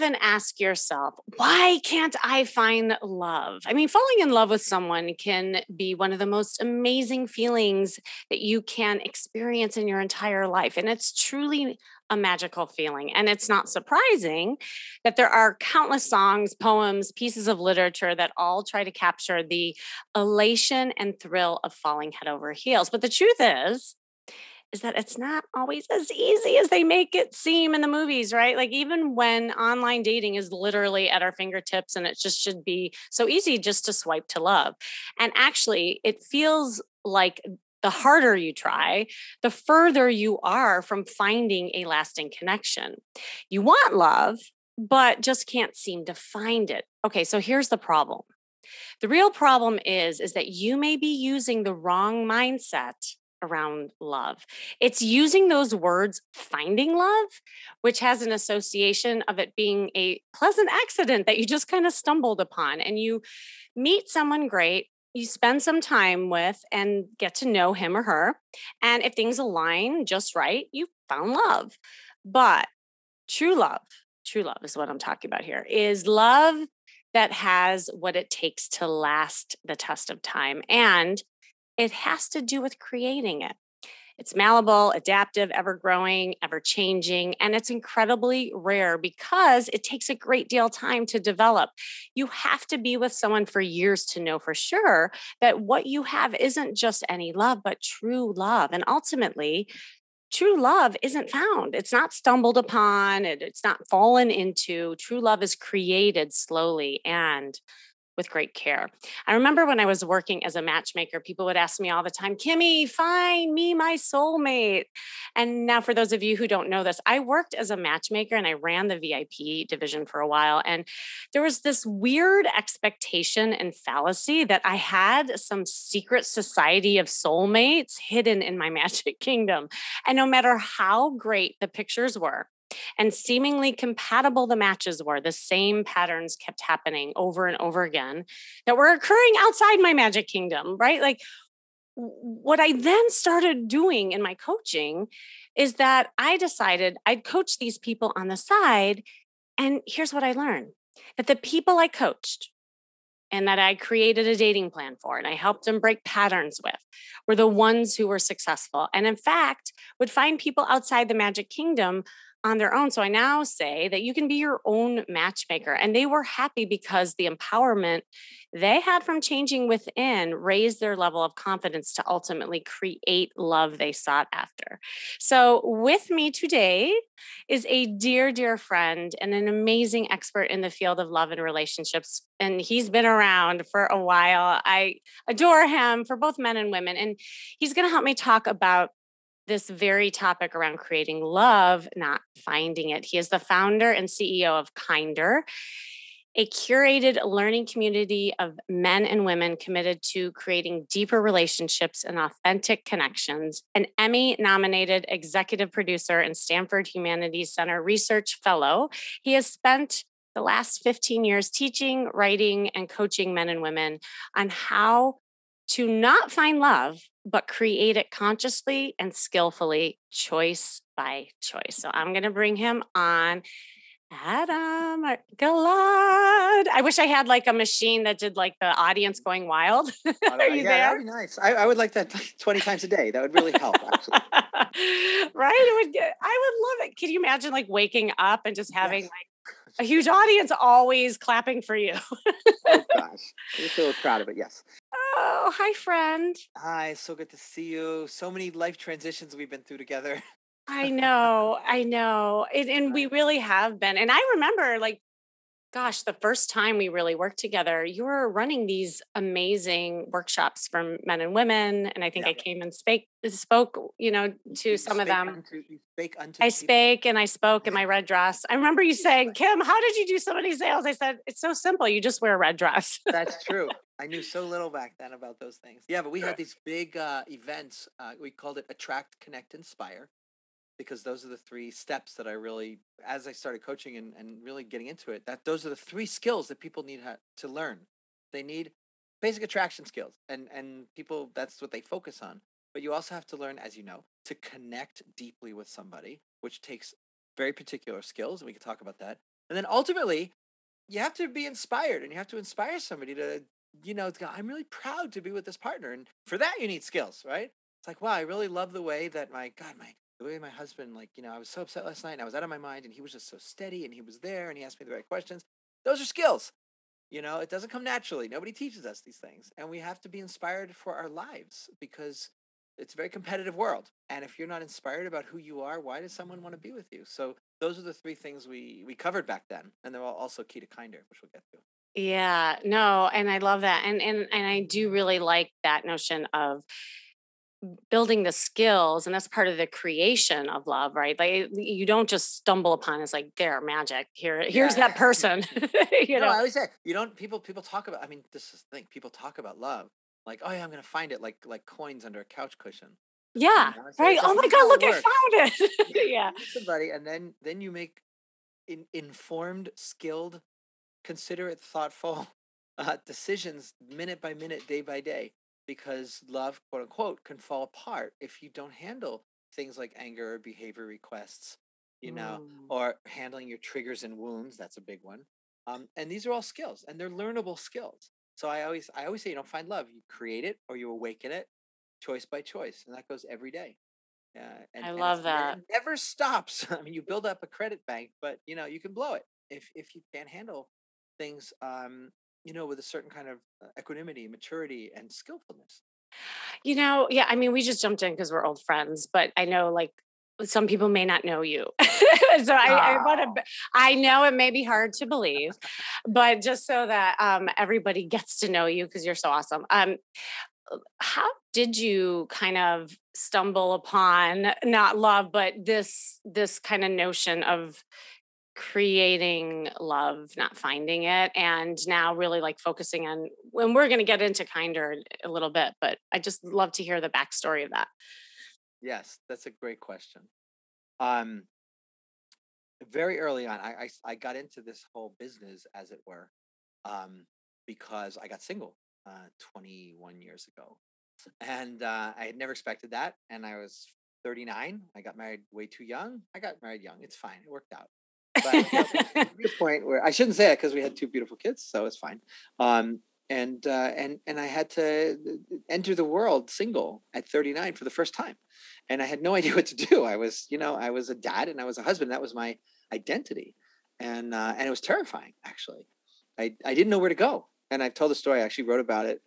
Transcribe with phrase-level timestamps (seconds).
[0.00, 3.62] Often ask yourself, why can't I find love?
[3.66, 8.00] I mean, falling in love with someone can be one of the most amazing feelings
[8.30, 10.78] that you can experience in your entire life.
[10.78, 11.78] And it's truly
[12.08, 13.12] a magical feeling.
[13.14, 14.56] And it's not surprising
[15.04, 19.76] that there are countless songs, poems, pieces of literature that all try to capture the
[20.16, 22.88] elation and thrill of falling head over heels.
[22.88, 23.96] But the truth is,
[24.72, 28.32] is that it's not always as easy as they make it seem in the movies,
[28.32, 28.56] right?
[28.56, 32.94] Like even when online dating is literally at our fingertips and it just should be
[33.10, 34.74] so easy just to swipe to love.
[35.18, 37.40] And actually, it feels like
[37.82, 39.06] the harder you try,
[39.42, 42.96] the further you are from finding a lasting connection.
[43.48, 44.38] You want love,
[44.78, 46.84] but just can't seem to find it.
[47.04, 48.22] Okay, so here's the problem.
[49.00, 54.44] The real problem is is that you may be using the wrong mindset around love.
[54.80, 57.28] It's using those words, finding love,
[57.80, 61.92] which has an association of it being a pleasant accident that you just kind of
[61.92, 62.80] stumbled upon.
[62.80, 63.22] And you
[63.74, 68.36] meet someone great, you spend some time with and get to know him or her.
[68.82, 71.78] And if things align just right, you found love.
[72.24, 72.68] But
[73.28, 73.80] true love,
[74.24, 76.66] true love is what I'm talking about here, is love
[77.12, 81.20] that has what it takes to last the test of time and
[81.80, 83.56] it has to do with creating it.
[84.18, 90.14] It's malleable, adaptive, ever growing, ever changing, and it's incredibly rare because it takes a
[90.14, 91.70] great deal of time to develop.
[92.14, 95.10] You have to be with someone for years to know for sure
[95.40, 98.70] that what you have isn't just any love, but true love.
[98.74, 99.66] And ultimately,
[100.30, 101.74] true love isn't found.
[101.74, 104.96] It's not stumbled upon, it's not fallen into.
[104.96, 107.58] True love is created slowly and
[108.20, 108.90] with great care.
[109.26, 112.10] I remember when I was working as a matchmaker, people would ask me all the
[112.10, 114.84] time, Kimmy, find me my soulmate.
[115.34, 118.36] And now, for those of you who don't know this, I worked as a matchmaker
[118.36, 120.60] and I ran the VIP division for a while.
[120.66, 120.86] And
[121.32, 127.98] there was this weird expectation and fallacy that I had some secret society of soulmates
[127.98, 129.70] hidden in my magic kingdom.
[130.06, 132.48] And no matter how great the pictures were,
[132.98, 135.20] and seemingly compatible the matches were.
[135.20, 138.24] The same patterns kept happening over and over again
[138.66, 141.00] that were occurring outside my magic kingdom, right?
[141.00, 141.20] Like
[141.94, 145.08] what I then started doing in my coaching
[145.56, 149.02] is that I decided I'd coach these people on the side.
[149.58, 150.68] And here's what I learned
[151.16, 152.50] that the people I coached
[153.32, 156.78] and that I created a dating plan for and I helped them break patterns with
[157.26, 158.88] were the ones who were successful.
[158.92, 162.04] And in fact, would find people outside the magic kingdom
[162.42, 162.90] on their own.
[162.90, 165.72] So I now say that you can be your own matchmaker.
[165.72, 168.02] And they were happy because the empowerment
[168.52, 173.92] they had from changing within raised their level of confidence to ultimately create love they
[173.92, 174.80] sought after.
[175.20, 176.92] So, with me today
[177.48, 181.40] is a dear, dear friend and an amazing expert in the field of love and
[181.40, 182.22] relationships.
[182.40, 184.60] And he's been around for a while.
[184.64, 184.96] I
[185.28, 186.96] adore him for both men and women.
[186.96, 187.20] And
[187.58, 188.90] he's going to help me talk about
[189.50, 193.04] this very topic around creating love, not finding it.
[193.04, 195.42] He is the founder and CEO of Kyyndr,
[196.36, 202.84] a curated learning community of men and women committed to creating deeper relationships and authentic
[202.84, 208.88] connections, an Emmy nominated executive producer and Stanford Humanities Center research fellow.
[209.22, 210.04] He has spent
[210.36, 213.98] the last 15 years teaching, writing, and coaching men and women
[214.36, 215.16] on how
[215.70, 221.76] to not find love, but create it consciously and skillfully, choice by choice.
[221.76, 223.42] So I'm going to bring him on.
[224.12, 225.04] Adam
[225.36, 226.66] Gilad.
[226.66, 229.92] I wish I had like a machine that did like the audience going wild.
[230.06, 230.78] Oh, Are you yeah, there?
[230.78, 231.38] That'd be nice.
[231.38, 233.10] I, I, would like that 20 times a day.
[233.10, 234.18] That would really help, actually.
[235.34, 235.54] right?
[235.54, 236.96] It would get, I would love it.
[236.96, 239.10] Can you imagine like waking up and just having yes.
[239.10, 241.94] like a huge audience always clapping for you?
[242.68, 243.34] oh gosh.
[243.58, 244.62] I feel proud of it, yes.
[245.16, 246.36] Oh, hi, friend.
[246.56, 248.06] Hi, so good to see you.
[248.08, 250.22] So many life transitions we've been through together.
[250.68, 252.46] I know, I know.
[252.54, 253.96] It, and we really have been.
[253.96, 255.00] And I remember like
[255.72, 260.98] gosh, the first time we really worked together, you were running these amazing workshops for
[261.04, 261.86] men and women.
[261.86, 262.30] And I think yeah.
[262.30, 265.28] I came and spake, spoke, you know, to you some of them.
[265.28, 268.44] Unto, spake unto I spake and I spoke in my red dress.
[268.50, 270.86] I remember you saying, Kim, how did you do so many sales?
[270.86, 271.88] I said, it's so simple.
[271.88, 273.00] You just wear a red dress.
[273.06, 273.68] That's true.
[274.00, 275.82] I knew so little back then about those things.
[275.86, 277.88] Yeah, but we had these big uh, events.
[277.98, 280.08] Uh, we called it Attract, Connect, Inspire
[280.78, 284.42] because those are the three steps that I really, as I started coaching and, and
[284.42, 287.48] really getting into it, that those are the three skills that people need ha- to
[287.48, 287.80] learn.
[288.32, 288.70] They need
[289.20, 292.40] basic attraction skills, and and people that's what they focus on.
[292.72, 296.62] But you also have to learn, as you know, to connect deeply with somebody, which
[296.62, 296.94] takes
[297.36, 299.18] very particular skills, and we can talk about that.
[299.50, 300.32] And then ultimately,
[300.88, 303.42] you have to be inspired, and you have to inspire somebody to,
[303.82, 306.68] you know, go, I'm really proud to be with this partner, and for that you
[306.68, 307.50] need skills, right?
[307.80, 310.50] It's like, wow, I really love the way that my God, my the way my
[310.50, 312.50] husband, like, you know, I was so upset last night and I was out of
[312.50, 314.78] my mind and he was just so steady and he was there and he asked
[314.78, 315.42] me the right questions.
[315.84, 316.52] Those are skills.
[317.10, 318.28] You know, it doesn't come naturally.
[318.28, 319.50] Nobody teaches us these things.
[319.56, 322.28] And we have to be inspired for our lives because
[322.76, 323.90] it's a very competitive world.
[324.10, 326.72] And if you're not inspired about who you are, why does someone want to be
[326.72, 327.04] with you?
[327.06, 329.72] So those are the three things we we covered back then.
[329.82, 331.58] And they're all also key to Kyyndr, which we'll get to.
[331.94, 333.84] Yeah, no, and I love that.
[333.84, 336.62] And and and I do really like that notion of
[337.90, 342.08] building the skills and that's part of the creation of love right like you don't
[342.08, 344.88] just stumble upon it's like there magic here here's yeah.
[344.88, 345.44] that person
[346.08, 348.54] you no, know i always say you don't people people talk about i mean this
[348.54, 349.88] is the thing people talk about love
[350.24, 352.88] like oh yeah i'm gonna find it like like coins under a couch cushion
[353.34, 353.90] yeah you know?
[353.90, 357.70] so right oh my god look i found it yeah somebody and then then you
[357.70, 358.00] make
[358.68, 360.40] in, informed skilled
[361.04, 362.26] considerate thoughtful
[362.78, 365.32] uh, decisions minute by minute day by day
[365.66, 369.22] because love, quote unquote, can fall apart if you don't handle
[369.54, 371.58] things like anger or behavior requests,
[372.00, 372.64] you know, mm.
[372.68, 374.56] or handling your triggers and wounds.
[374.56, 375.20] That's a big one.
[375.66, 378.10] Um, and these are all skills, and they're learnable skills.
[378.34, 379.88] So I always, I always say, you don't find love.
[379.92, 381.46] You create it or you awaken it,
[382.00, 383.76] choice by choice, and that goes every day.
[384.34, 385.58] Yeah, and, I love that.
[385.58, 386.66] It never stops.
[386.70, 389.26] I mean, you build up a credit bank, but you know you can blow it
[389.50, 390.68] if if you can't handle
[391.20, 392.10] things um,
[392.44, 395.82] you know, with a certain kind of uh, equanimity, maturity, and skillfulness?
[396.64, 399.44] You know, yeah, I mean, we just jumped in because we're old friends, but I
[399.44, 399.90] know like
[400.44, 401.66] some people may not know you.
[401.82, 403.42] so I, I want to,
[403.74, 405.52] I know it may be hard to believe,
[406.08, 409.66] but just so that um, everybody gets to know you because you're so awesome.
[409.70, 409.96] Um,
[410.72, 416.90] uh, how did you kind of stumble upon not love, but this, this kind of
[416.90, 417.84] notion of
[418.60, 424.04] creating love, not finding it, and now really like focusing on when we're going to
[424.04, 427.70] get into Kyyndr a little bit, but I just love to hear the backstory of
[427.70, 427.88] that.
[428.82, 430.22] Yes, that's a great question.
[431.00, 431.44] Um,
[432.92, 436.28] very early on, I, I, I got into this whole business, as it were,
[436.84, 437.24] um,
[437.66, 440.76] because I got single uh, 21 years ago,
[441.40, 443.14] and uh, I had never expected that.
[443.30, 443.86] And I was
[444.22, 444.82] 39.
[444.94, 446.20] I got married way too young.
[446.34, 446.98] I got married young.
[447.00, 447.38] It's fine.
[447.42, 447.88] It worked out.
[449.38, 451.96] This point where I shouldn't say it because we had two beautiful kids, so it's
[451.96, 452.20] fine.
[452.58, 455.38] Um, and uh, and and I had to
[455.68, 458.36] enter the world single at 39 for the first time,
[458.88, 460.04] and I had no idea what to do.
[460.04, 462.10] I was, you know, I was a dad and I was a husband.
[462.10, 462.58] That was my
[462.92, 463.54] identity,
[463.98, 465.86] and uh, and it was terrifying actually.
[466.38, 468.40] I I didn't know where to go, and I've told the story.
[468.40, 469.22] I actually wrote about it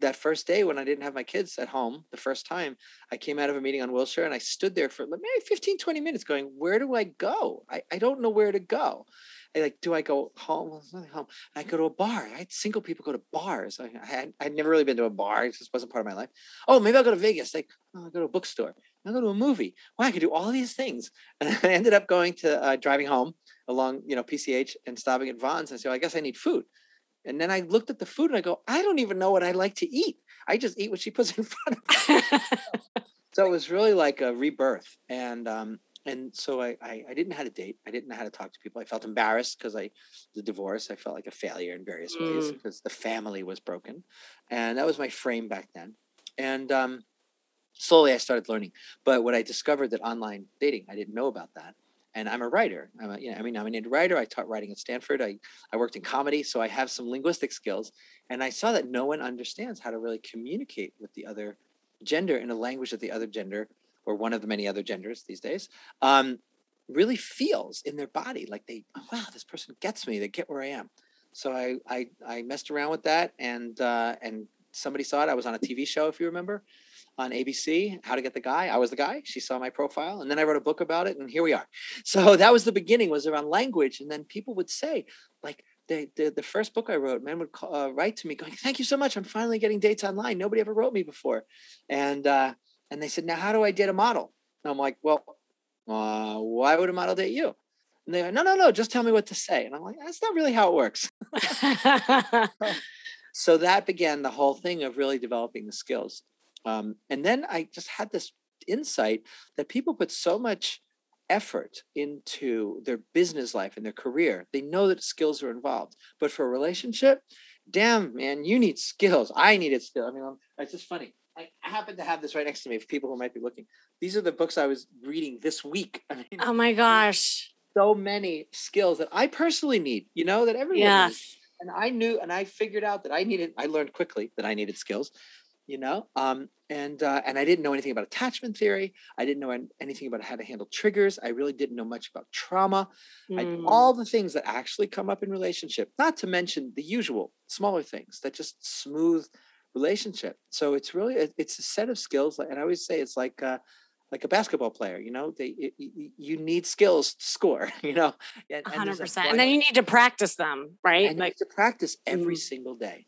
[0.00, 2.76] that first day when I didn't have my kids at home, the first time
[3.12, 5.78] I came out of a meeting on Wilshire and I stood there for maybe 15,
[5.78, 7.64] 20 minutes going, where do I go?
[7.70, 9.06] I, I don't know where to go.
[9.56, 10.80] I like, do I go home?
[10.92, 11.26] Well, home.
[11.54, 12.28] I go to a bar.
[12.34, 13.78] I had single people go to bars.
[13.78, 15.44] I, I had I'd never really been to a bar.
[15.44, 16.30] It just wasn't part of my life.
[16.66, 17.54] Oh, maybe I'll go to Vegas.
[17.54, 18.74] Like, oh, I'll go to a bookstore.
[19.06, 19.74] I'll go to a movie.
[19.96, 21.10] Well, I could do all these things.
[21.40, 23.34] And I ended up going to uh, driving home
[23.68, 25.70] along, you know, PCH and stopping at Vons.
[25.70, 26.64] And well, I guess I need food.
[27.24, 29.42] And then I looked at the food and I go, I don't even know what
[29.42, 30.18] I like to eat.
[30.46, 32.38] I just eat what she puts in front of me.
[33.32, 34.96] so it was really like a rebirth.
[35.08, 37.78] And um, and so I, I, I didn't know how to date.
[37.86, 38.82] I didn't know how to talk to people.
[38.82, 39.90] I felt embarrassed because I
[40.34, 40.90] the divorce.
[40.90, 42.20] I felt like a failure in various mm.
[42.20, 44.04] ways because the family was broken,
[44.50, 45.94] and that was my frame back then.
[46.36, 47.04] And um,
[47.72, 48.72] slowly I started learning.
[49.04, 51.74] But what I discovered that online dating, I didn't know about that
[52.14, 52.90] and I'm a writer.
[53.02, 54.16] I'm a, you know, I mean, I'm an writer.
[54.16, 55.20] I taught writing at Stanford.
[55.20, 55.38] I,
[55.72, 57.92] I worked in comedy, so I have some linguistic skills.
[58.30, 61.56] And I saw that no one understands how to really communicate with the other
[62.02, 63.68] gender in a language that the other gender,
[64.06, 65.68] or one of the many other genders these days,
[66.02, 66.38] um,
[66.88, 68.46] really feels in their body.
[68.46, 70.18] Like they, oh, wow, this person gets me.
[70.18, 70.90] They get where I am.
[71.32, 75.28] So I, I, I messed around with that, and uh, and somebody saw it.
[75.28, 76.62] I was on a TV show, if you remember,
[77.16, 78.66] on ABC, How to Get the Guy.
[78.66, 79.22] I was the guy.
[79.24, 81.52] She saw my profile, and then I wrote a book about it, and here we
[81.52, 81.66] are.
[82.04, 83.10] So that was the beginning.
[83.10, 85.06] Was around language, and then people would say,
[85.42, 88.34] like, they, the, the first book I wrote, men would call, uh, write to me
[88.34, 89.16] going, "Thank you so much.
[89.16, 90.38] I'm finally getting dates online.
[90.38, 91.44] Nobody ever wrote me before."
[91.88, 92.54] And uh,
[92.90, 94.32] and they said, "Now, how do I date a model?"
[94.64, 95.24] And I'm like, "Well,
[95.88, 97.54] uh, why would a model date you?"
[98.06, 98.72] And they go, "No, no, no.
[98.72, 101.08] Just tell me what to say." And I'm like, "That's not really how it works."
[103.32, 106.22] so that began the whole thing of really developing the skills.
[106.64, 108.32] Um, and then I just had this
[108.66, 109.22] insight
[109.56, 110.80] that people put so much
[111.30, 114.46] effort into their business life and their career.
[114.52, 115.96] They know that skills are involved.
[116.20, 117.22] But for a relationship,
[117.70, 119.32] damn, man, you need skills.
[119.34, 120.10] I needed skills.
[120.10, 121.14] I mean, I'm, it's just funny.
[121.36, 123.66] I happen to have this right next to me for people who might be looking.
[124.00, 126.02] These are the books I was reading this week.
[126.10, 127.50] I mean, oh my gosh.
[127.76, 131.10] So many skills that I personally need, you know, that everyone yes.
[131.10, 131.38] needs.
[131.60, 134.54] And I knew and I figured out that I needed, I learned quickly that I
[134.54, 135.10] needed skills
[135.66, 139.40] you know um, and uh, and i didn't know anything about attachment theory i didn't
[139.40, 142.88] know anything about how to handle triggers i really didn't know much about trauma
[143.30, 143.40] mm.
[143.40, 147.32] I, all the things that actually come up in relationship not to mention the usual
[147.46, 149.26] smaller things that just smooth
[149.74, 153.42] relationship so it's really it's a set of skills and i always say it's like
[153.42, 153.58] uh,
[154.12, 155.72] like a basketball player, you know, they it,
[156.16, 158.14] you need skills to score, you know.
[158.64, 161.10] Hundred percent, and then you need to practice them, right?
[161.10, 162.38] And like to practice every mm.
[162.38, 163.06] single day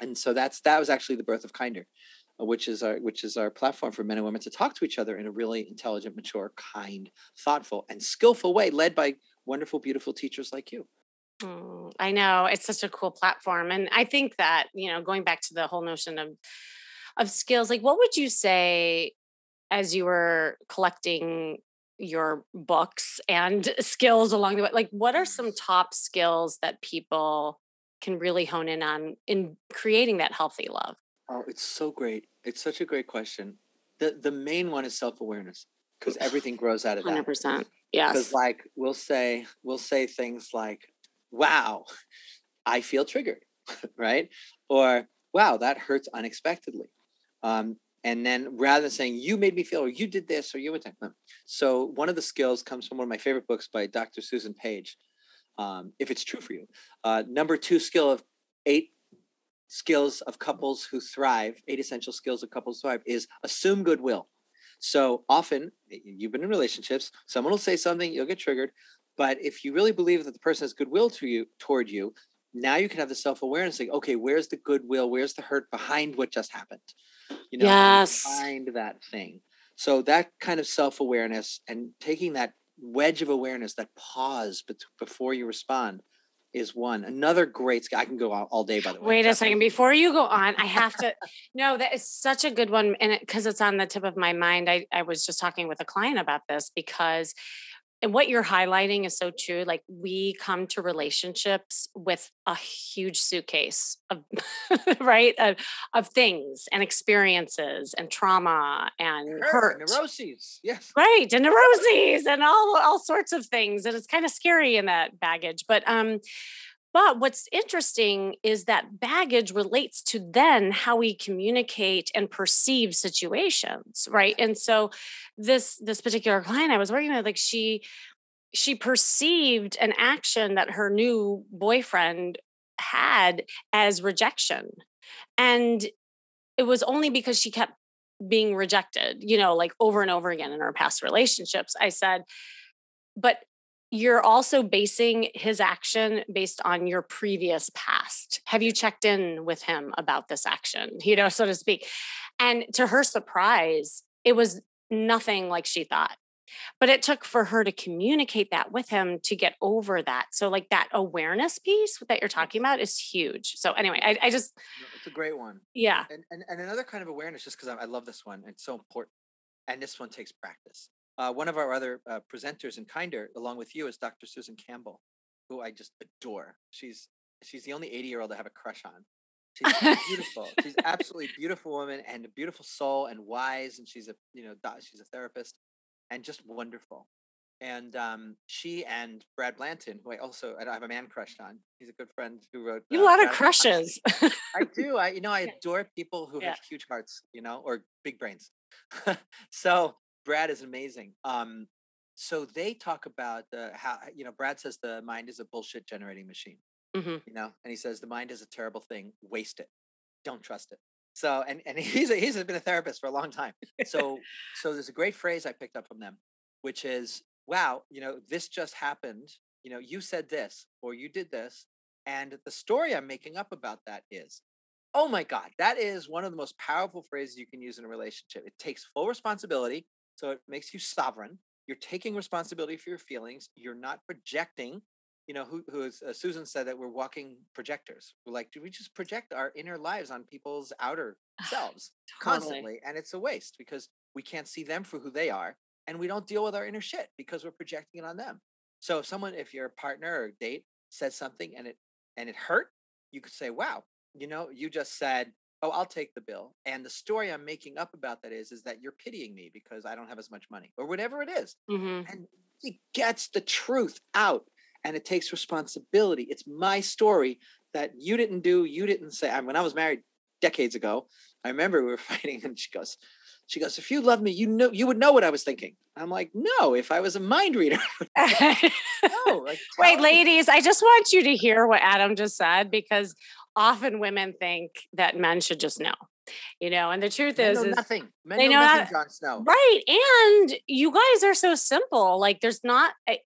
[0.00, 1.84] and so that's that was actually the birth of Kyyndr
[2.40, 4.84] uh, which is our which is our platform for men and women to talk to
[4.84, 9.14] each other in a really intelligent mature kind thoughtful and skillful way led by
[9.46, 10.86] wonderful beautiful teachers like you.
[11.42, 15.22] Mm, i know it's such a cool platform and i think that you know going
[15.22, 16.28] back to the whole notion of
[17.18, 19.12] of skills like what would you say
[19.70, 21.58] as you were collecting
[21.98, 27.60] your books and skills along the way like what are some top skills that people
[28.06, 30.96] can really hone in on in creating that healthy love?
[31.28, 32.26] Oh, it's so great.
[32.44, 33.58] It's such a great question.
[33.98, 35.66] The the main one is self-awareness
[35.98, 37.26] because everything grows out of that.
[37.26, 37.64] 100%.
[37.92, 38.12] Yes.
[38.12, 40.82] Because like we'll say we'll say things like
[41.32, 41.84] wow,
[42.64, 43.44] I feel triggered,
[43.98, 44.28] right?
[44.68, 46.86] Or wow, that hurts unexpectedly.
[47.42, 50.58] Um, and then rather than saying you made me feel or you did this or
[50.58, 50.92] you went to
[51.44, 54.54] so one of the skills comes from one of my favorite books by dr susan
[54.54, 54.96] page
[55.58, 56.66] um, if it's true for you.
[57.04, 58.22] Uh, number two skill of
[58.66, 58.92] eight
[59.68, 64.28] skills of couples who thrive, eight essential skills of couples thrive is assume goodwill.
[64.78, 68.70] So often you've been in relationships, someone will say something, you'll get triggered.
[69.16, 72.14] But if you really believe that the person has goodwill to you toward you,
[72.52, 75.10] now you can have the self-awareness like, okay, where's the goodwill?
[75.10, 76.80] Where's the hurt behind what just happened?
[77.50, 78.22] You know, yes.
[78.22, 79.40] find that thing.
[79.76, 84.64] So that kind of self-awareness and taking that wedge of awareness, that pause
[84.98, 86.02] before you respond
[86.52, 87.04] is one.
[87.04, 89.06] Another great I can go all, all day by the way.
[89.06, 89.58] Wait a second.
[89.58, 91.14] Before you go on, I have to
[91.54, 92.96] no, that is such a good one.
[93.00, 95.68] And because it, it's on the tip of my mind, I, I was just talking
[95.68, 97.34] with a client about this because
[98.02, 103.18] and what you're highlighting is so true like we come to relationships with a huge
[103.18, 104.22] suitcase of
[105.00, 105.56] right of,
[105.94, 109.78] of things and experiences and trauma and hurt, hurt.
[109.88, 114.30] neuroses yes right and neuroses and all all sorts of things and it's kind of
[114.30, 116.20] scary in that baggage but um
[116.96, 124.08] but what's interesting is that baggage relates to then how we communicate and perceive situations,
[124.10, 124.34] right?
[124.38, 124.90] And so
[125.36, 127.82] this this particular client I was working with, like she
[128.54, 132.38] she perceived an action that her new boyfriend
[132.78, 134.70] had as rejection.
[135.36, 135.84] And
[136.56, 137.74] it was only because she kept
[138.26, 141.74] being rejected, you know, like over and over again in her past relationships.
[141.78, 142.22] I said,
[143.14, 143.36] but
[143.96, 148.40] you're also basing his action based on your previous past.
[148.46, 151.86] Have you checked in with him about this action, you know, so to speak?
[152.38, 154.60] And to her surprise, it was
[154.90, 156.16] nothing like she thought.
[156.78, 160.26] But it took for her to communicate that with him to get over that.
[160.30, 163.54] So, like that awareness piece that you're talking about is huge.
[163.56, 164.56] So, anyway, I, I just.
[164.96, 165.60] It's a great one.
[165.74, 166.04] Yeah.
[166.08, 168.64] And, and, and another kind of awareness, just because I, I love this one, it's
[168.64, 169.12] so important.
[169.66, 170.88] And this one takes practice.
[171.18, 174.26] Uh, one of our other uh, presenters in Kyyndr, along with you, is Dr.
[174.26, 175.00] Susan Campbell,
[175.48, 176.56] who I just adore.
[176.70, 177.08] She's
[177.42, 179.04] she's the only 80 year old I have a crush on.
[179.54, 180.48] She's beautiful.
[180.62, 183.78] she's absolutely beautiful woman and a beautiful soul and wise.
[183.78, 185.54] And she's a you know she's a therapist
[186.10, 187.06] and just wonderful.
[187.62, 191.58] And um, she and Brad Blanton, who I also I have a man crush on.
[191.78, 192.82] He's a good friend who wrote.
[192.90, 193.98] You uh, a lot of crushes.
[194.54, 194.98] I do.
[194.98, 196.48] I you know I adore people who yeah.
[196.48, 198.50] have huge hearts, you know, or big brains.
[199.50, 199.94] so
[200.26, 201.12] Brad is amazing.
[201.24, 201.68] Um,
[202.16, 205.86] so they talk about the how you know Brad says the mind is a bullshit
[205.86, 206.58] generating machine.
[206.94, 207.16] Mm-hmm.
[207.26, 209.12] You know, and he says the mind is a terrible thing.
[209.22, 209.68] Waste it.
[210.24, 210.78] Don't trust it.
[211.14, 213.52] So and and he's a, he's been a therapist for a long time.
[213.86, 214.18] So
[214.60, 216.16] so there's a great phrase I picked up from them,
[216.62, 219.30] which is, "Wow, you know, this just happened.
[219.62, 221.66] You know, you said this or you did this,
[222.06, 224.42] And the story I'm making up about that is,
[224.94, 227.84] oh my God, that is one of the most powerful phrases you can use in
[227.84, 228.44] a relationship.
[228.46, 229.86] It takes full responsibility.
[230.16, 231.38] So it makes you sovereign.
[231.66, 233.50] You're taking responsibility for your feelings.
[233.54, 234.82] You're not projecting.
[235.26, 238.14] You know, who, who is uh, Susan said that we're walking projectors.
[238.24, 241.16] We're like, do we just project our inner lives on people's outer
[241.48, 241.92] selves
[242.22, 242.40] totally.
[242.40, 242.80] constantly?
[242.86, 245.56] And it's a waste because we can't see them for who they are.
[245.86, 248.40] And we don't deal with our inner shit because we're projecting it on them.
[248.80, 251.76] So if someone, if your partner or date says something and it
[252.16, 252.68] and it hurt,
[253.12, 255.32] you could say, wow, you know, you just said,
[255.62, 256.54] oh, I'll take the bill.
[256.64, 259.86] And the story I'm making up about that is, is that you're pitying me because
[259.86, 261.56] I don't have as much money or whatever it is.
[261.70, 262.10] Mm-hmm.
[262.10, 262.26] And
[262.62, 264.44] it gets the truth out
[264.84, 266.24] and it takes responsibility.
[266.24, 267.40] It's my story
[267.74, 269.30] that you didn't do, you didn't say.
[269.30, 270.00] I mean, when I was married
[270.40, 271.06] decades ago,
[271.44, 272.96] I remember we were fighting and she goes,
[273.46, 275.76] she goes, if you loved me, you know, you would know what I was thinking.
[275.96, 277.78] I'm like, no, if I was a mind reader.
[278.18, 280.02] no, like, Wait, me.
[280.02, 283.14] ladies, I just want you to hear what Adam just said because
[283.54, 285.94] often women think that men should just know.
[286.60, 288.08] You know, and the truth men is, is nothing.
[288.24, 289.44] Men they know, know nothing, Jon Snow.
[289.46, 289.80] Right.
[289.86, 292.18] And you guys are so simple.
[292.18, 293.18] Like there's not eh,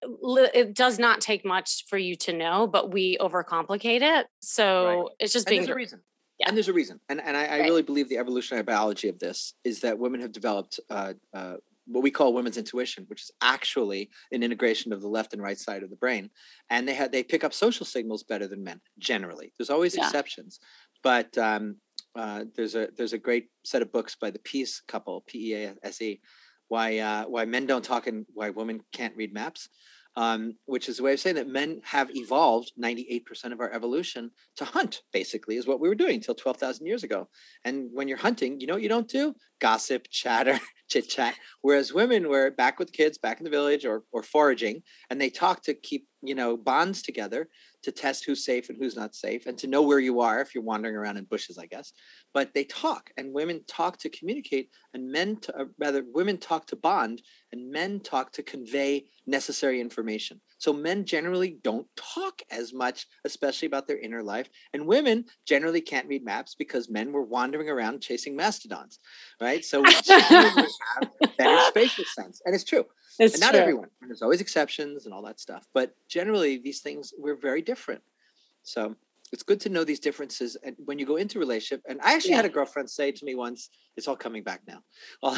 [0.53, 4.27] it does not take much for you to know, but we overcomplicate it.
[4.41, 5.05] So right.
[5.17, 6.01] it's just and being there's a reason.
[6.41, 6.47] Yeah.
[6.47, 6.99] And there's a reason.
[7.07, 10.31] And and I, I really believe the evolutionary biology of this is that women have
[10.31, 11.55] developed uh, uh,
[11.85, 15.59] what we call women's intuition, which is actually an integration of the left and right
[15.59, 16.31] side of the brain.
[16.71, 19.53] And they have they pick up social signals better than men generally.
[19.57, 20.05] There's always yeah.
[20.05, 20.59] exceptions,
[21.03, 21.75] but um,
[22.15, 25.63] uh, there's a there's a great set of books by the Pease couple, P E
[25.63, 26.21] A S E,
[26.69, 29.69] why uh, why men don't talk and why women can't read maps
[30.15, 34.31] um, which is a way of saying that men have evolved 98% of our evolution
[34.57, 37.29] to hunt, basically, is what we were doing until 12,000 years ago.
[37.63, 39.33] And when you're hunting, you know what you don't do?
[39.59, 41.35] Gossip, chatter, chit chat.
[41.61, 45.29] Whereas women were back with kids, back in the village or, or foraging, and they
[45.29, 47.47] talk to keep, you know, bonds together
[47.83, 50.53] to test who's safe and who's not safe and to know where you are if
[50.53, 51.93] you're wandering around in bushes, I guess.
[52.33, 56.67] But they talk and women talk to communicate and men, to, uh, rather, women talk
[56.67, 57.21] to bond
[57.51, 60.41] and men talk to convey necessary information.
[60.57, 64.49] So men generally don't talk as much, especially about their inner life.
[64.73, 68.99] And women generally can't read maps because men were wandering around chasing mastodons,
[69.41, 69.65] right?
[69.65, 72.41] So we have better spatial sense.
[72.45, 72.85] And it's true.
[73.21, 73.89] It's and not everyone.
[74.01, 75.67] There's always exceptions and all that stuff.
[75.73, 78.01] But generally, these things we're very different.
[78.63, 78.95] So
[79.31, 82.31] it's good to know these differences and when you go into relationship and i actually
[82.31, 82.37] yeah.
[82.37, 84.79] had a girlfriend say to me once it's all coming back now
[85.23, 85.37] well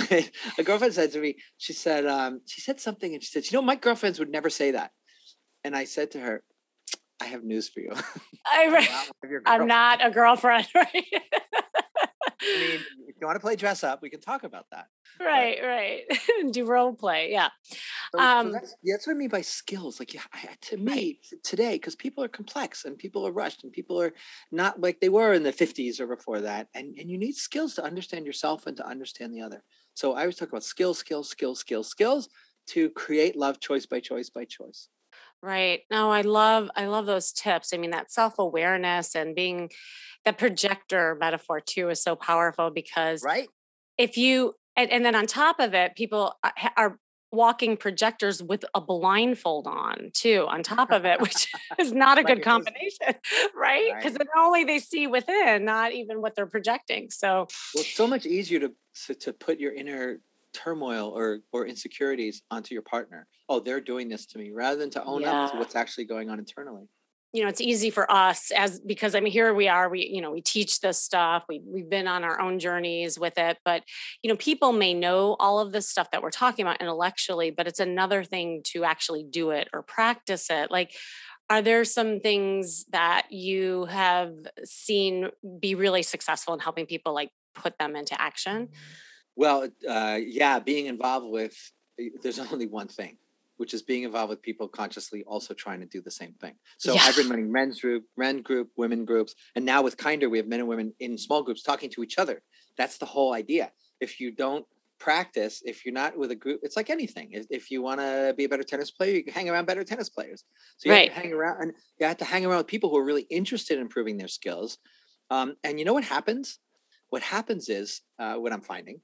[0.58, 3.56] a girlfriend said to me she said um, she said something and she said you
[3.56, 4.92] know my girlfriends would never say that
[5.64, 6.44] and i said to her
[7.22, 7.92] i have news for you
[8.48, 9.08] I,
[9.46, 11.06] i'm not a girlfriend right
[12.44, 14.88] I mean, you want to play dress up, we can talk about that.
[15.18, 16.52] Right, but, right.
[16.52, 17.50] Do role play, yeah.
[18.14, 19.98] So, um, so that's, that's what I mean by skills.
[19.98, 20.22] Like, yeah,
[20.62, 24.12] to me today, because people are complex and people are rushed and people are
[24.52, 27.76] not like they were in the '50s or before that, and and you need skills
[27.76, 29.64] to understand yourself and to understand the other.
[29.94, 32.28] So I always talk about skills, skills, skills, skills, skills
[32.68, 34.90] to create love, choice by choice by choice.
[35.44, 35.82] Right.
[35.92, 37.74] No, I love I love those tips.
[37.74, 39.70] I mean, that self-awareness and being
[40.26, 43.48] the projector metaphor too is so powerful because right
[43.98, 46.36] if you and, and then on top of it people
[46.78, 46.98] are
[47.32, 51.48] walking projectors with a blindfold on too on top of it which
[51.80, 53.16] is not a good combination
[53.56, 54.28] right because right.
[54.36, 58.26] not only they see within not even what they're projecting so well it's so much
[58.26, 58.72] easier to
[59.06, 60.20] to, to put your inner
[60.54, 63.28] turmoil or or insecurities onto your partner.
[63.50, 65.44] Oh they're doing this to me rather than to own yeah.
[65.44, 66.88] up to what's actually going on internally.
[67.34, 70.22] You know it's easy for us as because i mean here we are we you
[70.22, 73.82] know we teach this stuff we, we've been on our own journeys with it but
[74.22, 77.66] you know people may know all of this stuff that we're talking about intellectually but
[77.66, 80.70] it's another thing to actually do it or practice it.
[80.70, 80.94] Like
[81.50, 87.32] are there some things that you have seen be really successful in helping people like
[87.54, 88.74] put them into action mm-hmm.
[89.36, 91.56] Well uh, yeah being involved with
[92.00, 93.18] eh, there's only one thing
[93.58, 96.54] which is being involved with people consciously also trying to do the same thing.
[96.80, 97.02] So yeah.
[97.04, 100.48] I've been running men's group, men group, women groups, and now with Kyyndr, we have
[100.48, 102.42] men and women in small groups talking to each other.
[102.78, 103.72] That's the whole idea.
[104.02, 104.66] If you don't
[105.00, 107.30] practice, if you're not with a group, it's like anything.
[107.50, 110.10] If you want to be a better tennis player, you can hang around better tennis
[110.10, 110.44] players.
[110.78, 111.12] So you right.
[111.12, 113.28] have to hang around, and you have to hang around with people who are really
[113.30, 114.78] interested in improving their skills.
[115.30, 116.60] Um, and you know what happens?
[117.10, 119.00] What happens is uh, what I'm finding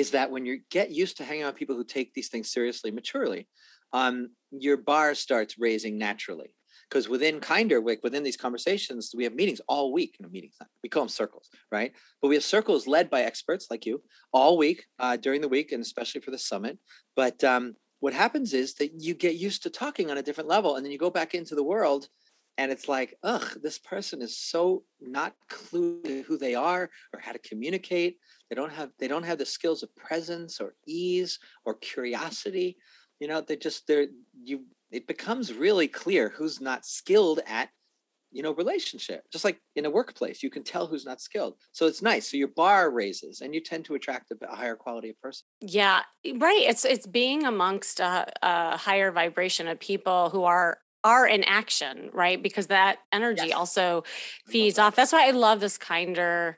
[0.00, 2.50] is that when you get used to hanging out with people who take these things
[2.50, 3.46] seriously maturely,
[3.92, 6.54] um, your bar starts raising naturally.
[6.88, 10.16] Because within Kyyndr, like within these conversations, we have meetings all week.
[10.18, 11.92] You know, meetings, we call them circles, right?
[12.20, 15.70] But we have circles led by experts like you all week uh, during the week,
[15.70, 16.78] and especially for the summit.
[17.14, 20.74] But um, what happens is that you get used to talking on a different level,
[20.74, 22.08] and then you go back into the world,
[22.58, 27.20] and it's like ugh this person is so not clue to who they are or
[27.20, 28.18] how to communicate
[28.50, 32.76] they don't have they don't have the skills of presence or ease or curiosity
[33.20, 34.08] you know they just they're
[34.42, 37.70] you it becomes really clear who's not skilled at
[38.32, 41.56] you know relationship just like in a workplace you can tell who's not skilled.
[41.72, 45.10] So it's nice so your bar raises and you tend to attract a, higher quality
[45.10, 45.46] of person.
[45.60, 46.02] Yeah
[46.36, 51.42] right it's it's being amongst a, a, higher vibration of people who are are in
[51.44, 53.56] action right because that energy yes.
[53.56, 54.04] also
[54.46, 54.94] feeds off.
[54.94, 56.56] That's why i love this Kyyndr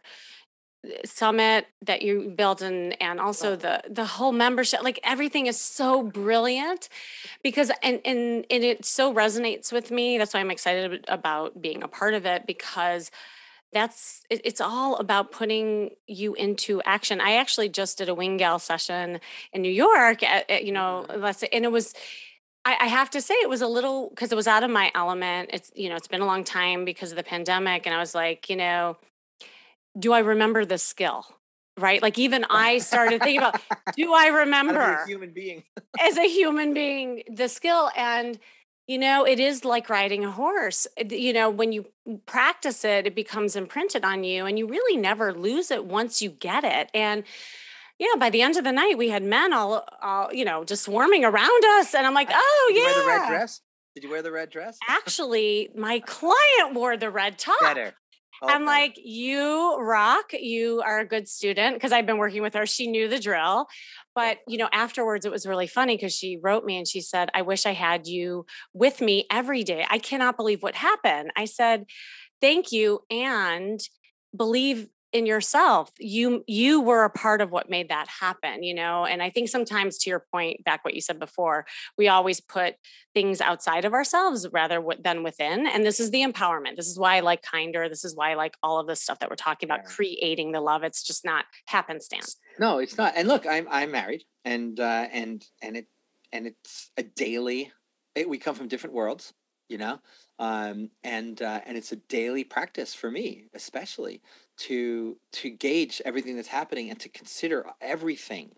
[1.04, 6.02] summit that you built and and also the the whole membership like everything is so
[6.02, 6.88] brilliant
[7.42, 10.18] because and and, and it so resonates with me.
[10.18, 13.10] That's why i'm excited about being a part of it because
[13.72, 17.20] that's it, it's all about putting you into action.
[17.20, 19.20] I actually just did a wing gal session
[19.52, 21.22] in new york at, at, you know mm-hmm.
[21.22, 21.94] let's say and it was
[22.64, 24.92] I, I have to say it was a little because it was out of my
[24.94, 25.50] element.
[25.52, 28.14] It's you know it's been a long time because of the pandemic and i was
[28.14, 28.96] like you know
[29.98, 31.26] do I remember the skill?
[31.78, 32.02] Right.
[32.02, 33.60] Like even I started thinking about,
[33.96, 35.64] do I remember as a human being?
[36.00, 37.90] as a human being, the skill.
[37.96, 38.38] And,
[38.86, 40.86] you know, it is like riding a horse.
[41.08, 41.86] You know, when you
[42.26, 46.30] practice it, it becomes imprinted on you and you really never lose it once you
[46.30, 46.90] get it.
[46.92, 47.24] And,
[47.98, 50.84] yeah, by the end of the night, we had men all, all you know, just
[50.84, 51.94] swarming around us.
[51.94, 52.84] And I'm like, uh, oh, Did yeah.
[52.84, 53.60] wear the red dress?
[53.94, 54.78] Did you wear the red dress?
[54.88, 57.60] Actually, my client wore the red top.
[57.60, 57.94] Better.
[58.42, 58.52] Okay.
[58.52, 60.32] I'm like, you rock.
[60.32, 62.66] You are a good student because I've been working with her.
[62.66, 63.66] She knew the drill.
[64.14, 67.30] But, you know, afterwards, it was really funny because she wrote me and she said,
[67.34, 69.86] I wish I had you with me every day.
[69.88, 71.30] I cannot believe what happened.
[71.36, 71.84] I said,
[72.40, 73.00] thank you.
[73.10, 73.80] And
[74.36, 79.04] believe in yourself you you were a part of what made that happen you know?
[79.04, 81.66] And i think sometimes to your point back what you said before
[81.98, 82.74] we always put
[83.14, 86.76] things outside of ourselves rather than within and this is the empowerment.
[86.76, 87.88] This is why i like Kyyndr.
[87.88, 90.60] This is why i like all of this stuff that we're talking about creating the
[90.60, 90.82] love.
[90.82, 92.36] It's just not happenstance.
[92.58, 95.86] No it's not and look i'm i'm married and uh and and it
[96.32, 97.72] and it's a daily
[98.14, 99.32] it, we come from different worlds
[99.72, 99.98] you know?
[100.38, 104.20] Um, and uh, and it's a daily practice for me, especially
[104.68, 108.50] to to gauge everything that's happening and to consider everything,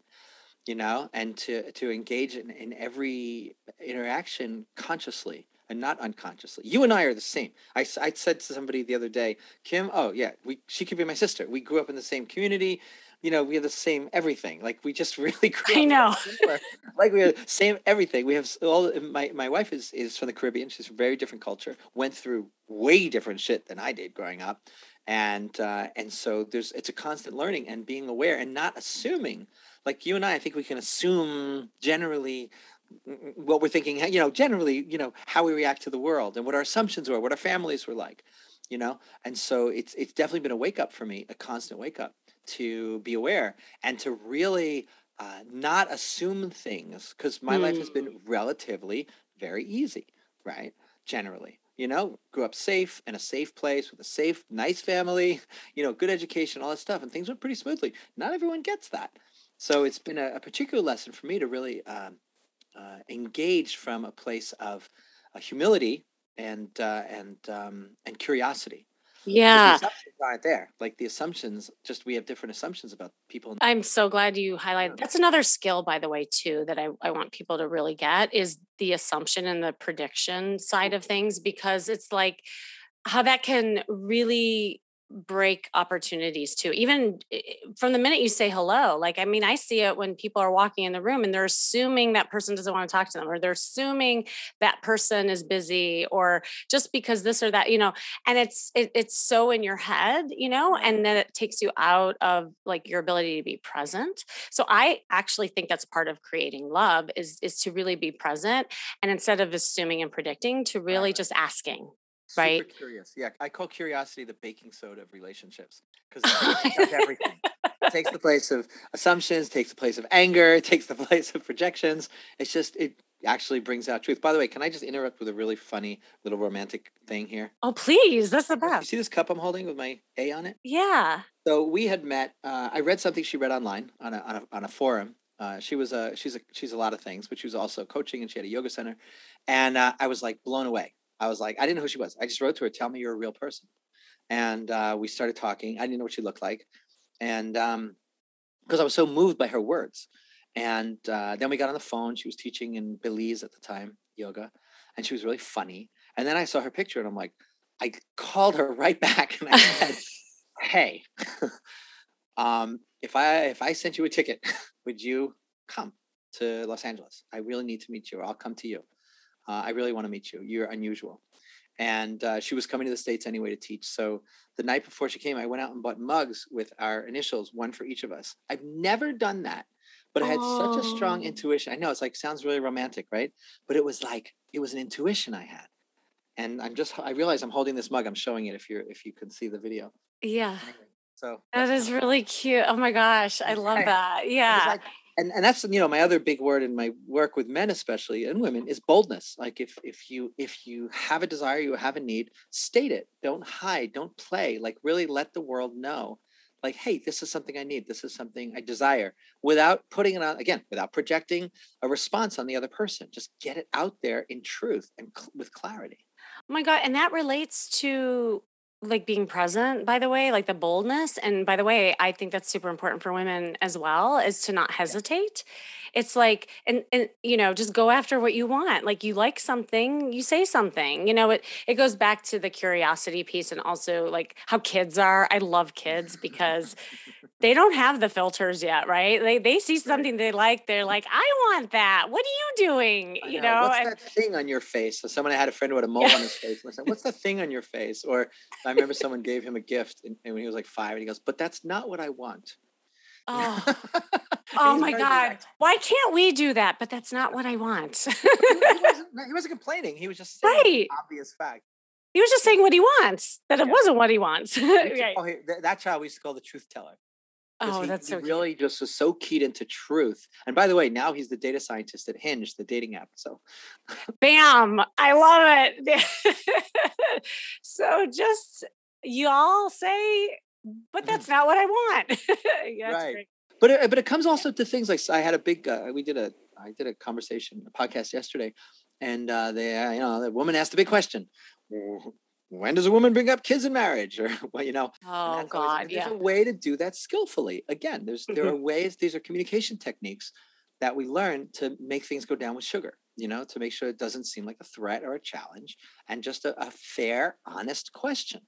[0.66, 6.64] you know, and to to engage in, in every interaction consciously and not unconsciously.
[6.66, 7.50] You and I are the same.
[7.74, 11.04] I, I said to somebody the other day, Kim, oh yeah, we she could be
[11.04, 11.46] my sister.
[11.48, 12.80] We grew up in the same community
[13.24, 14.60] you know, we have the same everything.
[14.60, 16.14] Like we just really grew I know.
[16.96, 18.26] like we have same everything.
[18.26, 20.68] We have all my my wife is is from the Caribbean.
[20.68, 21.74] She's from a very different culture.
[21.94, 24.60] Went through way different shit than I did growing up.
[25.06, 29.46] And uh, and so there's it's a constant learning and being aware and not assuming.
[29.84, 32.50] Like you and I, I think we can assume generally
[33.36, 36.46] what we're thinking, you know, generally, you know, how we react to the world and
[36.46, 38.24] what our assumptions were, what our families were like,
[38.70, 38.98] you know.
[39.24, 42.14] And so it's it's definitely been a wake up for me, a constant wake up
[42.46, 44.86] to be aware and to really
[45.18, 47.62] uh, not assume things because my mm.
[47.62, 48.18] life has been mm.
[48.26, 49.06] relatively
[49.38, 50.06] very easy,
[50.44, 50.74] right?
[51.04, 55.40] Generally, you know, grew up safe in a safe place with a safe, nice family,
[55.74, 57.92] you know, good education, all that stuff, and things went pretty smoothly.
[58.16, 59.10] Not everyone gets that.
[59.56, 62.16] So it's been a, a particular lesson for me to really um,
[62.78, 64.88] uh, engage from a place of
[65.34, 66.04] uh, humility
[66.36, 68.86] and uh, and um, and curiosity
[69.26, 69.70] yeah.
[69.70, 70.70] The assumptions aren't there.
[70.80, 73.56] Like the assumptions, just we have different assumptions about people.
[73.60, 74.96] I'm so glad you highlighted.
[74.96, 78.32] That's another skill, by the way, too, that I, I want people to really get
[78.34, 82.40] is the assumption and the prediction side of things, because it's like
[83.06, 84.80] how that can really
[85.14, 89.44] break opportunities too even eh, eh, from the minute you say hello like i mean
[89.44, 92.54] i see it when people are walking in the room and they're assuming that person
[92.56, 94.26] doesn't want to talk to them or they're assuming
[94.60, 97.92] that person is busy or just because this or that you know
[98.26, 101.70] and it's it, it's so in your head you know and then it takes you
[101.76, 104.24] out of like your ability to be present.
[104.50, 108.66] So i actually think that's part of creating love is is to really be present
[109.02, 111.88] and instead of assuming and predicting to really just asking
[112.36, 112.60] right?
[112.60, 113.12] Super curious.
[113.16, 116.30] Yeah, I call curiosity the baking soda of relationships because
[116.64, 117.38] it everything.
[117.44, 121.44] it takes the place of assumptions, takes the place of anger, takes the place of
[121.44, 122.08] projections.
[122.38, 124.20] It's just it actually brings out truth.
[124.20, 127.52] By the way, can I just interrupt with a really funny little romantic thing here?
[127.62, 128.30] Oh, please.
[128.30, 128.82] That's the best.
[128.82, 130.56] You see this cup I'm holding with my A on it?
[130.62, 131.22] Yeah.
[131.46, 132.34] So we had met.
[132.42, 135.14] Uh, I read something she read online on a on a, on a forum.
[135.38, 137.84] Uh, she was a she's a she's a lot of things, but she was also
[137.84, 138.96] coaching and she had a yoga center,
[139.48, 140.94] and uh, I was like blown away.
[141.20, 142.16] I was like, I didn't know who she was.
[142.20, 143.68] I just wrote to her, tell me you're a real person.
[144.30, 145.78] And uh, we started talking.
[145.78, 146.66] I didn't know what she looked like.
[147.20, 147.96] And um,
[148.66, 150.08] because I was so moved by her words.
[150.56, 152.16] And uh, then we got on the phone.
[152.16, 154.50] She was teaching in Belize at the time, yoga.
[154.96, 155.90] and she was really funny.
[156.16, 157.32] And then I saw her picture and I'm like,
[157.82, 159.96] I called her right back and I said,
[160.60, 161.02] Hey,
[162.36, 164.40] um, if I if I sent you a ticket,
[164.86, 165.34] would you
[165.68, 165.92] come
[166.34, 167.24] to Los Angeles?
[167.32, 168.84] I really need to meet you, I'll come to you.
[169.48, 170.40] Uh, I really want to meet you.
[170.42, 171.20] You're unusual.
[171.78, 173.86] And uh, she was coming to the States anyway to teach.
[173.86, 174.22] So
[174.56, 177.72] the night before she came, I went out and bought mugs with our initials, one
[177.72, 178.36] for each of us.
[178.48, 179.66] I've never done that,
[180.14, 181.24] but I had such a strong Oh.
[181.28, 181.72] intuition.
[181.72, 183.32] I know it's like sounds really romantic, right?
[183.66, 185.66] But it was like it was an intuition I had.
[186.36, 188.06] And I'm just I realize I'm holding this mug.
[188.06, 189.92] I'm showing it if you're if you can see the video.
[190.22, 190.56] Yeah.
[191.16, 192.64] So that's really cute.
[192.68, 193.42] Oh my gosh.
[193.42, 194.30] I love that.
[194.30, 194.62] Yeah.
[194.68, 194.80] like-
[195.16, 198.24] and and that's you know my other big word in my work with men especially
[198.24, 199.36] and women is boldness.
[199.38, 203.08] Like if if you if you have a desire you have a need state it.
[203.22, 204.58] Don't hide don't play.
[204.58, 206.18] Like really let the world know
[206.62, 207.86] like hey this is something i need.
[207.86, 211.50] This is something i desire without putting it on again without projecting
[211.82, 213.08] a response on the other person.
[213.10, 215.98] Just get it out there in truth and cl- with clarity.
[216.48, 216.80] Oh my God.
[216.84, 218.42] And that relates to
[218.86, 221.18] like being present, by the way, like the boldness.
[221.18, 224.52] And by the way, I think that's super important for women as well, is to
[224.52, 225.44] not hesitate.
[225.94, 228.84] It's like, and, and, you know, just go after what you want.
[228.84, 232.50] Like you like something, you say something, you know, it, it goes back to the
[232.50, 235.28] curiosity piece and also like how kids are.
[235.30, 236.74] I love kids because
[237.40, 239.20] they don't have the filters yet, right?
[239.20, 240.66] They, they see something they like.
[240.66, 242.06] They're like, I want that.
[242.08, 243.18] What are you doing?
[243.22, 245.00] I You know, what's and- that thing on your face?
[245.00, 246.62] So someone I had a friend who had a mole on his face.
[246.64, 248.28] And I said, "What's that thing on your face?" Or
[248.64, 251.00] I remember someone gave him a gift, and, and when he was like five, and
[251.00, 252.54] he goes, "But that's not what I want."
[253.28, 253.74] oh.
[254.56, 254.98] Oh my God.
[255.28, 255.46] direct.
[255.58, 256.78] Why can't we do that?
[256.78, 257.96] But that's not what I want.
[257.96, 258.10] he,
[258.82, 259.96] wasn't, he wasn't complaining.
[259.96, 260.86] He was just saying Right.
[261.02, 261.62] obvious fact.
[262.12, 263.72] he was just saying what he wants, that it Yeah.
[263.72, 264.56] wasn't what he wants.
[264.56, 265.14] We used to right.
[265.16, 266.96] Oh, call that, that child we used to call the truth teller.
[267.60, 268.28] Oh, he, that's he so cute.
[268.28, 270.26] really just was so keyed into truth.
[270.46, 273.08] And by the way, now he's the data scientist at Hinge, the dating app.
[273.14, 273.40] So
[274.20, 274.80] Bam.
[274.98, 277.24] I love it.
[277.62, 278.64] so just
[279.02, 280.38] y'all say,
[280.92, 282.08] but that's not what I want.
[282.66, 282.92] yeah, Mm-hmm.
[282.94, 283.12] Right.
[283.12, 283.28] great.
[283.60, 286.02] but it, but it comes also to things like I had a big uh, we
[286.02, 288.52] did a I did a conversation a podcast yesterday,
[289.00, 291.28] and uh, the uh, you know the woman asked a big question:
[291.70, 292.08] "Wh-
[292.50, 294.18] When does a woman bring up kids in marriage?
[294.20, 295.80] Or well, you know, Oh that's always- God.
[295.90, 296.10] there's Yeah.
[296.10, 297.64] a way to do that skillfully.
[297.68, 298.52] Again, there's there Mhm.
[298.52, 298.96] are ways.
[298.96, 300.32] These are communication techniques
[300.80, 302.98] that we learn to make things go down with sugar.
[303.16, 305.76] You know, to make sure it doesn't seem like a threat or a challenge,
[306.08, 308.40] and just a, a fair, honest question.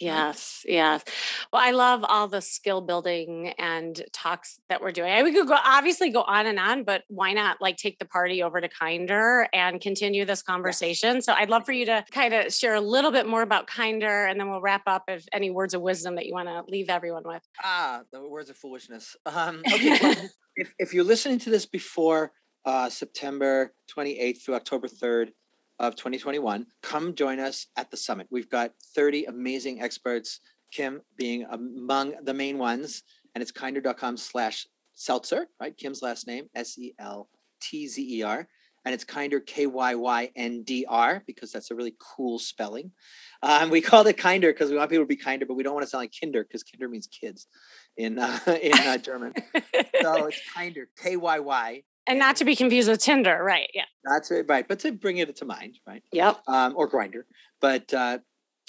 [0.00, 1.04] Yes, yes.
[1.52, 5.12] Well, I love all the skill building and talks that we're doing.
[5.12, 8.04] I- We could go obviously go on and on, but why not like take the
[8.04, 11.22] party over to Kyyndr and continue this conversation?
[11.22, 14.28] So I'd love for you to kind of share a little bit more about Kyyndr,
[14.28, 16.88] and then we'll wrap up if any words of wisdom that you want to leave
[16.88, 17.42] everyone with.
[17.62, 19.16] Ah, the words of foolishness.
[19.26, 20.14] Um, okay, well,
[20.56, 22.32] if, if you're listening to this before
[22.64, 25.28] uh, September 28th through October 3rd
[25.78, 28.26] of 2021, come join us at the summit.
[28.30, 30.40] We've got 30 amazing experts,
[30.72, 33.02] Kim being among the main ones,
[33.34, 35.76] and it's kyyndr.com slash seltzer, right?
[35.76, 37.28] Kim's last name, S E L
[37.60, 38.46] T Z E R.
[38.84, 42.90] And it's Kyyndr, K Y Y N D R, because that's a really cool spelling.
[43.40, 45.74] Um, we called it kinder because we want people to be kinder, but we don't
[45.74, 47.46] want to sound like kinder because kinder means kids
[47.96, 49.34] in uh, in uh, German.
[50.00, 51.82] So it's Kyyndr, K Y Y.
[52.06, 53.70] and not to be confused with Tinder, right?
[53.74, 53.84] Yeah.
[54.04, 54.66] That's it, right.
[54.66, 56.02] But to bring it to mind, right?
[56.12, 56.42] Yep.
[56.48, 57.22] Um, or Grindr,
[57.60, 58.18] but uh,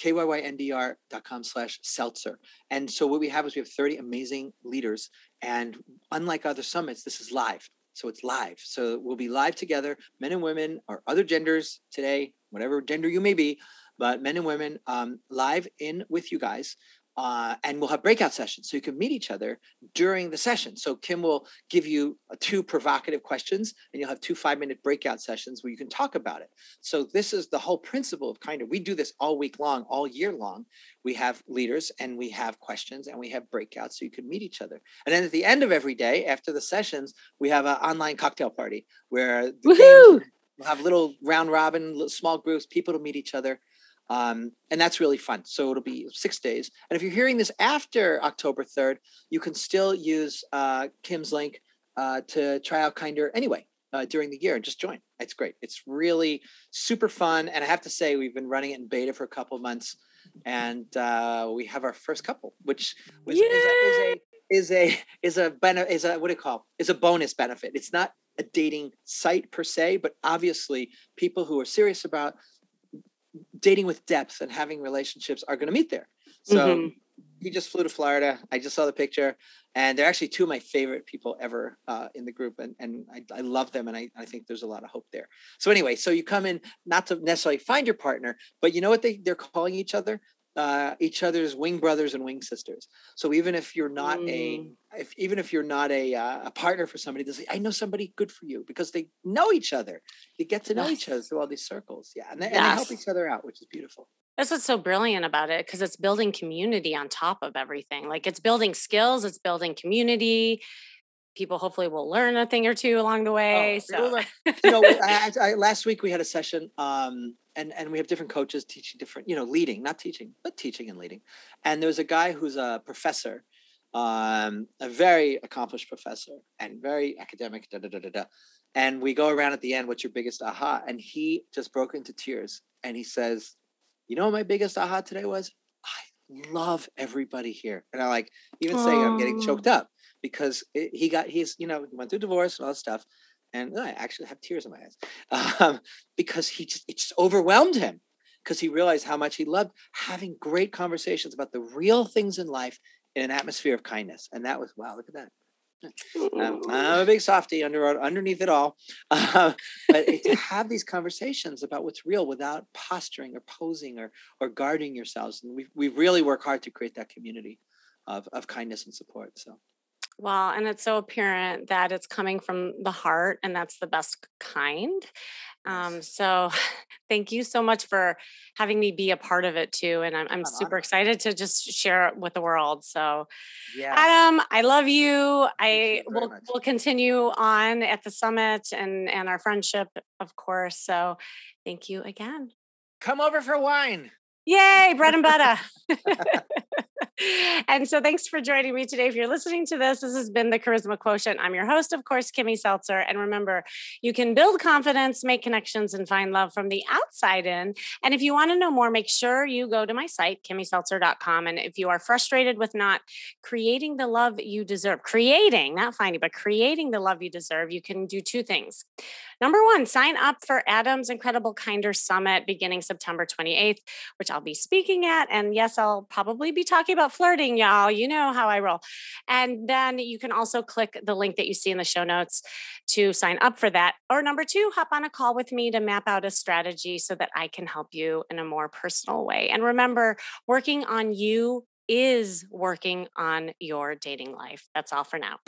[0.00, 2.38] kyyndr.com slash seltzer.
[2.70, 5.10] And so what we have is we have 30 amazing leaders.
[5.42, 5.76] And
[6.10, 7.68] unlike other summits, this is live.
[7.94, 8.58] So it's live.
[8.58, 13.20] So we'll be live together, men and women or other genders today, whatever gender you
[13.20, 13.60] may be,
[13.98, 16.76] but men and women um, live in with you guys.
[17.16, 19.60] Uh, and we'll have breakout sessions so you can meet each other
[19.94, 20.76] during the session.
[20.76, 24.82] So Kim will give you uh, two provocative questions, and you'll have two five minute
[24.82, 26.48] breakout sessions where you can talk about it.
[26.80, 29.82] So this is the whole principle of kind of we do this all week long,
[29.82, 30.66] all year long.
[31.04, 34.42] We have leaders and we have questions and we have breakouts so you can meet
[34.42, 34.80] each other.
[35.06, 38.16] And then at the end of every day, after the sessions, we have an online
[38.16, 39.52] cocktail party where
[40.58, 43.60] we'll have little round robin, little small groups, people to meet each other.
[44.10, 45.42] Um, and that's really fun.
[45.44, 46.70] So it'll be six days.
[46.90, 48.96] And if you're hearing this after October 3rd,
[49.30, 51.60] you can still use uh, Kim's link
[51.96, 54.98] uh, to try out Kyyndr anyway uh, during the year and just join.
[55.20, 55.54] It's great.
[55.62, 57.48] It's really super fun.
[57.48, 59.62] And I have to say, we've been running it in beta for a couple of
[59.62, 59.96] months,
[60.44, 64.98] and uh, we have our first couple, which was, is, a, is a is a
[65.22, 67.72] is a bene- is a what do you call is a bonus benefit.
[67.74, 72.34] It's not a dating site per se, but obviously people who are serious about
[73.58, 76.08] dating with depth and having relationships are going to meet there.
[76.42, 76.94] So Mhm.
[77.40, 78.40] he just flew to Florida.
[78.50, 79.36] I just saw the picture,
[79.74, 83.06] and they're actually two of my favorite people ever uh, in the group, and and
[83.12, 85.28] I, I love them, and I, I think there's a lot of hope there.
[85.58, 88.90] So anyway, so you come in not to necessarily find your partner, but you know
[88.90, 90.20] what they they're calling each other
[90.56, 92.88] uh, each other's wing brothers and wing sisters.
[93.16, 94.28] So even if you're not mm.
[94.28, 97.58] a, if even if you're not a uh, a partner for somebody, they say, "I
[97.58, 100.02] know somebody good for you," because they know each other.
[100.38, 100.92] They get to know yes.
[100.92, 102.12] each other through all these circles.
[102.14, 102.56] Yeah, and they, yes.
[102.56, 104.08] and they help each other out, which is beautiful.
[104.36, 108.08] That's what's so brilliant about it because it's building community on top of everything.
[108.08, 110.62] Like it's building skills, it's building community.
[111.36, 113.80] People hopefully will learn a thing or two along the oh, way.
[113.94, 117.90] Oh, so, you know, I, I, last week we had a session um, and and
[117.90, 121.20] we have different coaches teaching different you know leading not teaching but teaching and leading.
[121.64, 123.44] And there's a guy who's a professor
[123.92, 128.24] um, a very accomplished professor and very academic da, da, da, da, da.
[128.74, 130.82] and we go around at the end what's your biggest aha?
[130.86, 133.54] And he just broke into tears and he says
[134.08, 135.50] you know what my biggest aha today was?
[135.84, 137.84] I love everybody here.
[137.92, 139.88] And i like even saying i'm getting choked up
[140.22, 143.04] because it, he got he's you know he went through divorce and all that stuff
[143.54, 145.80] and I actually have tears in my eyes um,
[146.16, 148.00] because he just it just overwhelmed him
[148.42, 152.48] because he realized how much he loved having great conversations about the real things in
[152.48, 152.78] life
[153.14, 155.28] in an atmosphere of kindness, and that was wow, look at that.
[156.40, 158.76] Um, I'm a big softy under underneath it all,
[159.10, 159.52] uh,
[159.88, 164.96] but to have these conversations about what's real without posturing or posing or or guarding
[164.96, 167.60] yourselves, and we we really work hard to create that community
[168.06, 169.38] of of kindness and support.
[169.38, 169.58] So
[170.18, 174.26] well, and it's so apparent that it's coming from the heart, and that's the best
[174.38, 175.04] kind.
[175.66, 176.50] Um, so,
[177.08, 178.16] thank you so much for
[178.56, 180.02] having me be a part of it too.
[180.02, 182.84] And I'm, I'm super excited to just share it with the world.
[182.84, 183.26] So,
[183.76, 183.94] yeah.
[183.96, 185.48] Adam, I love you.
[185.58, 189.88] I you will will continue on at the summit and and our friendship,
[190.20, 190.78] of course.
[190.78, 191.18] So,
[191.64, 192.50] thank you again.
[193.00, 194.10] Come over for wine.
[194.46, 195.60] Yay, bread and butter.
[197.68, 199.06] and so thanks for joining me today.
[199.06, 201.38] If you're listening to this, this has been the Charisma Quotient.
[201.40, 202.98] I'm your host, of course, Kimmy Seltzer.
[202.98, 203.62] And remember,
[204.02, 207.74] you can build confidence, make connections, and find love from the outside in.
[208.02, 211.46] And if you want to know more, make sure you go to my site, kimmyseltzer.com.
[211.46, 213.00] And if you are frustrated with not
[213.42, 217.80] creating the love you deserve, creating, not finding, but creating the love you deserve, you
[217.80, 218.86] can do two things.
[219.40, 223.78] Number one, sign up for Adam's Incredible Kyyndr Summit beginning September 28th,
[224.18, 225.26] which I'll be speaking at.
[225.30, 227.90] And yes, I'll probably be talking about flirting, y'all.
[227.90, 228.80] You know how I roll.
[229.28, 232.42] And then you can also click the link that you see in the show notes
[232.88, 233.94] to sign up for that.
[234.08, 237.14] Or number two, hop on a call with me to map out a strategy so
[237.14, 239.50] that I can help you in a more personal way.
[239.50, 244.66] And remember, working on you is working on your dating life.
[244.74, 245.38] That's all for now.